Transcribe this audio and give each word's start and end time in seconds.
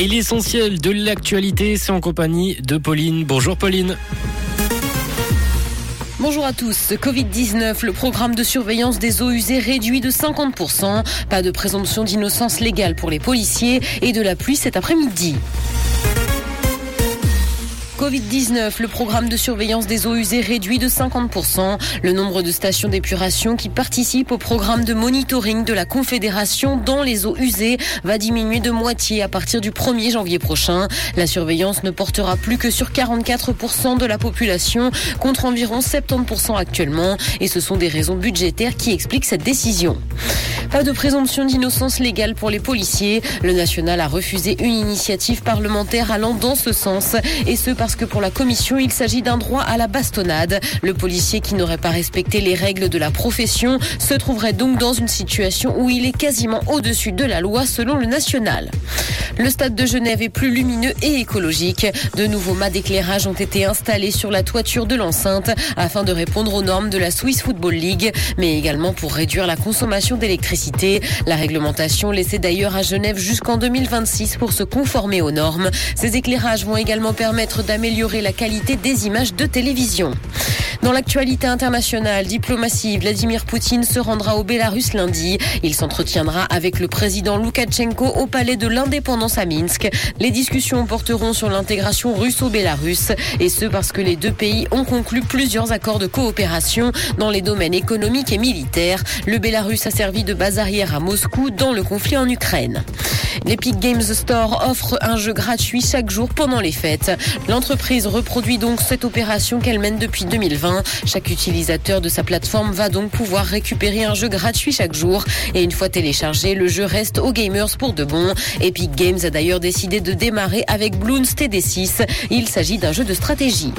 Et 0.00 0.08
l'essentiel 0.08 0.80
de 0.80 0.90
l'actualité, 0.92 1.76
c'est 1.76 1.92
en 1.92 2.00
compagnie 2.00 2.56
de 2.62 2.78
Pauline. 2.78 3.24
Bonjour 3.24 3.58
Pauline. 3.58 3.98
Bonjour 6.18 6.46
à 6.46 6.54
tous. 6.54 6.92
Covid-19, 6.92 7.84
le 7.84 7.92
programme 7.92 8.34
de 8.34 8.42
surveillance 8.42 8.98
des 8.98 9.20
eaux 9.20 9.30
usées 9.30 9.58
réduit 9.58 10.00
de 10.00 10.08
50%. 10.08 11.04
Pas 11.28 11.42
de 11.42 11.50
présomption 11.50 12.04
d'innocence 12.04 12.60
légale 12.60 12.94
pour 12.94 13.10
les 13.10 13.18
policiers 13.18 13.82
et 14.00 14.12
de 14.12 14.22
la 14.22 14.36
pluie 14.36 14.56
cet 14.56 14.78
après-midi. 14.78 15.36
Covid-19, 18.00 18.80
le 18.80 18.88
programme 18.88 19.28
de 19.28 19.36
surveillance 19.36 19.86
des 19.86 20.06
eaux 20.06 20.14
usées 20.14 20.40
réduit 20.40 20.78
de 20.78 20.88
50%. 20.88 21.78
Le 22.02 22.12
nombre 22.12 22.40
de 22.40 22.50
stations 22.50 22.88
d'épuration 22.88 23.56
qui 23.56 23.68
participent 23.68 24.32
au 24.32 24.38
programme 24.38 24.86
de 24.86 24.94
monitoring 24.94 25.64
de 25.64 25.74
la 25.74 25.84
Confédération 25.84 26.78
dans 26.78 27.02
les 27.02 27.26
eaux 27.26 27.36
usées 27.36 27.76
va 28.02 28.16
diminuer 28.16 28.60
de 28.60 28.70
moitié 28.70 29.22
à 29.22 29.28
partir 29.28 29.60
du 29.60 29.70
1er 29.70 30.12
janvier 30.12 30.38
prochain. 30.38 30.88
La 31.18 31.26
surveillance 31.26 31.82
ne 31.82 31.90
portera 31.90 32.38
plus 32.38 32.56
que 32.56 32.70
sur 32.70 32.90
44% 32.90 33.98
de 33.98 34.06
la 34.06 34.16
population 34.16 34.90
contre 35.18 35.44
environ 35.44 35.80
70% 35.80 36.56
actuellement. 36.56 37.18
Et 37.40 37.48
ce 37.48 37.60
sont 37.60 37.76
des 37.76 37.88
raisons 37.88 38.16
budgétaires 38.16 38.78
qui 38.78 38.92
expliquent 38.92 39.26
cette 39.26 39.44
décision. 39.44 39.98
Pas 40.70 40.84
de 40.84 40.92
présomption 40.92 41.44
d'innocence 41.44 41.98
légale 41.98 42.36
pour 42.36 42.48
les 42.48 42.60
policiers. 42.60 43.22
Le 43.42 43.52
national 43.52 44.00
a 44.00 44.06
refusé 44.06 44.56
une 44.60 44.74
initiative 44.74 45.42
parlementaire 45.42 46.12
allant 46.12 46.32
dans 46.32 46.54
ce 46.54 46.72
sens. 46.72 47.16
Et 47.48 47.56
ce 47.56 47.72
parce 47.72 47.96
que 47.96 48.04
pour 48.04 48.20
la 48.20 48.30
commission, 48.30 48.78
il 48.78 48.92
s'agit 48.92 49.20
d'un 49.20 49.36
droit 49.36 49.62
à 49.62 49.76
la 49.76 49.88
bastonnade. 49.88 50.60
Le 50.82 50.94
policier 50.94 51.40
qui 51.40 51.56
n'aurait 51.56 51.76
pas 51.76 51.90
respecté 51.90 52.40
les 52.40 52.54
règles 52.54 52.88
de 52.88 52.98
la 52.98 53.10
profession 53.10 53.80
se 53.98 54.14
trouverait 54.14 54.52
donc 54.52 54.78
dans 54.78 54.92
une 54.92 55.08
situation 55.08 55.74
où 55.76 55.90
il 55.90 56.06
est 56.06 56.16
quasiment 56.16 56.60
au-dessus 56.68 57.10
de 57.10 57.24
la 57.24 57.40
loi 57.40 57.66
selon 57.66 57.96
le 57.96 58.06
national. 58.06 58.70
Le 59.40 59.48
stade 59.48 59.74
de 59.74 59.86
Genève 59.86 60.20
est 60.20 60.28
plus 60.28 60.50
lumineux 60.50 60.92
et 61.02 61.14
écologique. 61.14 61.86
De 62.14 62.26
nouveaux 62.26 62.52
mâts 62.52 62.68
d'éclairage 62.68 63.26
ont 63.26 63.32
été 63.32 63.64
installés 63.64 64.10
sur 64.10 64.30
la 64.30 64.42
toiture 64.42 64.84
de 64.84 64.94
l'enceinte 64.94 65.50
afin 65.78 66.04
de 66.04 66.12
répondre 66.12 66.52
aux 66.52 66.60
normes 66.60 66.90
de 66.90 66.98
la 66.98 67.10
Swiss 67.10 67.40
Football 67.40 67.72
League, 67.72 68.12
mais 68.36 68.58
également 68.58 68.92
pour 68.92 69.14
réduire 69.14 69.46
la 69.46 69.56
consommation 69.56 70.18
d'électricité. 70.18 71.00
La 71.26 71.36
réglementation 71.36 72.10
laissait 72.10 72.38
d'ailleurs 72.38 72.76
à 72.76 72.82
Genève 72.82 73.16
jusqu'en 73.16 73.56
2026 73.56 74.36
pour 74.36 74.52
se 74.52 74.62
conformer 74.62 75.22
aux 75.22 75.30
normes. 75.30 75.70
Ces 75.94 76.18
éclairages 76.18 76.66
vont 76.66 76.76
également 76.76 77.14
permettre 77.14 77.62
d'améliorer 77.62 78.20
la 78.20 78.32
qualité 78.32 78.76
des 78.76 79.06
images 79.06 79.32
de 79.32 79.46
télévision. 79.46 80.12
Dans 80.82 80.92
l'actualité 80.92 81.46
internationale, 81.46 82.26
diplomatie, 82.26 82.96
Vladimir 82.96 83.44
Poutine 83.44 83.84
se 83.84 83.98
rendra 83.98 84.36
au 84.36 84.44
Bélarus 84.44 84.94
lundi. 84.94 85.36
Il 85.62 85.74
s'entretiendra 85.74 86.44
avec 86.44 86.80
le 86.80 86.88
président 86.88 87.36
Loukachenko 87.36 88.06
au 88.06 88.26
palais 88.26 88.56
de 88.56 88.66
l'indépendance 88.66 89.36
à 89.36 89.44
Minsk. 89.44 89.90
Les 90.18 90.30
discussions 90.30 90.86
porteront 90.86 91.34
sur 91.34 91.50
l'intégration 91.50 92.14
russo-bélarusse 92.14 93.12
et 93.40 93.50
ce 93.50 93.66
parce 93.66 93.92
que 93.92 94.00
les 94.00 94.16
deux 94.16 94.32
pays 94.32 94.66
ont 94.70 94.84
conclu 94.84 95.20
plusieurs 95.20 95.70
accords 95.70 95.98
de 95.98 96.06
coopération 96.06 96.92
dans 97.18 97.30
les 97.30 97.42
domaines 97.42 97.74
économiques 97.74 98.32
et 98.32 98.38
militaires. 98.38 99.02
Le 99.26 99.36
Bélarus 99.36 99.86
a 99.86 99.90
servi 99.90 100.24
de 100.24 100.32
base 100.32 100.58
arrière 100.58 100.94
à 100.94 101.00
Moscou 101.00 101.50
dans 101.50 101.72
le 101.72 101.82
conflit 101.82 102.16
en 102.16 102.28
Ukraine. 102.28 102.84
L'Epic 103.44 103.78
Games 103.78 104.02
Store 104.02 104.66
offre 104.68 104.98
un 105.02 105.16
jeu 105.16 105.32
gratuit 105.32 105.82
chaque 105.82 106.10
jour 106.10 106.28
pendant 106.28 106.60
les 106.60 106.72
fêtes. 106.72 107.12
L'entreprise 107.48 108.06
reproduit 108.06 108.58
donc 108.58 108.80
cette 108.80 109.04
opération 109.04 109.60
qu'elle 109.60 109.78
mène 109.78 109.98
depuis 109.98 110.24
2020. 110.24 110.69
Chaque 111.06 111.30
utilisateur 111.30 112.00
de 112.00 112.08
sa 112.08 112.22
plateforme 112.22 112.72
va 112.72 112.88
donc 112.88 113.10
pouvoir 113.10 113.44
récupérer 113.44 114.04
un 114.04 114.14
jeu 114.14 114.28
gratuit 114.28 114.72
chaque 114.72 114.94
jour. 114.94 115.24
Et 115.54 115.62
une 115.62 115.72
fois 115.72 115.88
téléchargé, 115.88 116.54
le 116.54 116.68
jeu 116.68 116.84
reste 116.84 117.18
aux 117.18 117.32
gamers 117.32 117.76
pour 117.78 117.92
de 117.92 118.04
bon. 118.04 118.32
Epic 118.60 118.94
Games 118.94 119.18
a 119.24 119.30
d'ailleurs 119.30 119.60
décidé 119.60 120.00
de 120.00 120.12
démarrer 120.12 120.64
avec 120.66 120.98
Bloons 120.98 121.22
TD6. 121.22 122.06
Il 122.30 122.48
s'agit 122.48 122.78
d'un 122.78 122.92
jeu 122.92 123.04
de 123.04 123.14
stratégie. 123.14 123.72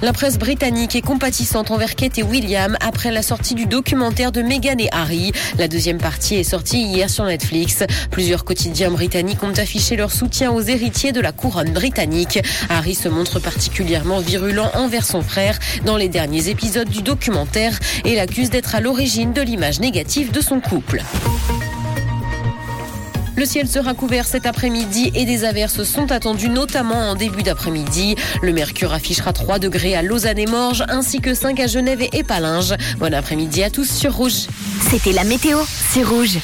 La 0.00 0.12
presse 0.12 0.38
britannique 0.38 0.96
est 0.96 1.02
compatissante 1.02 1.70
envers 1.70 1.94
Kate 1.94 2.18
et 2.18 2.22
William 2.22 2.76
après 2.80 3.12
la 3.12 3.22
sortie 3.22 3.54
du 3.54 3.66
documentaire 3.66 4.32
de 4.32 4.42
Meghan 4.42 4.78
et 4.78 4.88
Harry. 4.90 5.32
La 5.58 5.68
deuxième 5.68 5.98
partie 5.98 6.36
est 6.36 6.44
sortie 6.44 6.82
hier 6.82 7.08
sur 7.08 7.24
Netflix. 7.24 7.84
Plusieurs 8.10 8.44
quotidiens 8.44 8.90
britanniques 8.90 9.42
ont 9.42 9.52
affiché 9.52 9.94
leur 9.94 10.10
soutien 10.10 10.50
aux 10.50 10.62
héritiers 10.62 11.12
de 11.12 11.20
la 11.20 11.32
couronne 11.32 11.70
britannique. 11.70 12.40
Harry 12.68 12.94
se 12.94 13.08
montre 13.08 13.38
particulièrement 13.38 14.18
virulent 14.18 14.70
envers 14.74 15.06
son 15.06 15.22
frère 15.22 15.58
dans 15.84 15.96
les 15.96 16.08
derniers 16.08 16.21
épisodes 16.30 16.88
du 16.88 17.02
documentaire 17.02 17.78
et 18.04 18.14
l'accuse 18.14 18.50
d'être 18.50 18.74
à 18.74 18.80
l'origine 18.80 19.32
de 19.32 19.42
l'image 19.42 19.80
négative 19.80 20.30
de 20.30 20.40
son 20.40 20.60
couple. 20.60 21.02
Le 23.34 23.46
ciel 23.46 23.66
sera 23.66 23.94
couvert 23.94 24.26
cet 24.26 24.46
après-midi 24.46 25.10
et 25.14 25.24
des 25.24 25.44
averses 25.44 25.82
sont 25.84 26.12
attendues 26.12 26.50
notamment 26.50 27.10
en 27.10 27.14
début 27.14 27.42
d'après-midi. 27.42 28.14
Le 28.42 28.52
mercure 28.52 28.92
affichera 28.92 29.32
3 29.32 29.58
degrés 29.58 29.96
à 29.96 30.02
Lausanne 30.02 30.38
et 30.38 30.46
Morges 30.46 30.84
ainsi 30.88 31.20
que 31.20 31.34
5 31.34 31.58
à 31.58 31.66
Genève 31.66 32.02
et 32.12 32.22
Palinges. 32.22 32.74
Bon 32.98 33.12
après-midi 33.12 33.64
à 33.64 33.70
tous 33.70 33.90
sur 33.90 34.14
Rouge. 34.14 34.46
C'était 34.90 35.12
la 35.12 35.24
météo, 35.24 35.58
c'est 35.66 36.04
Rouge. 36.04 36.38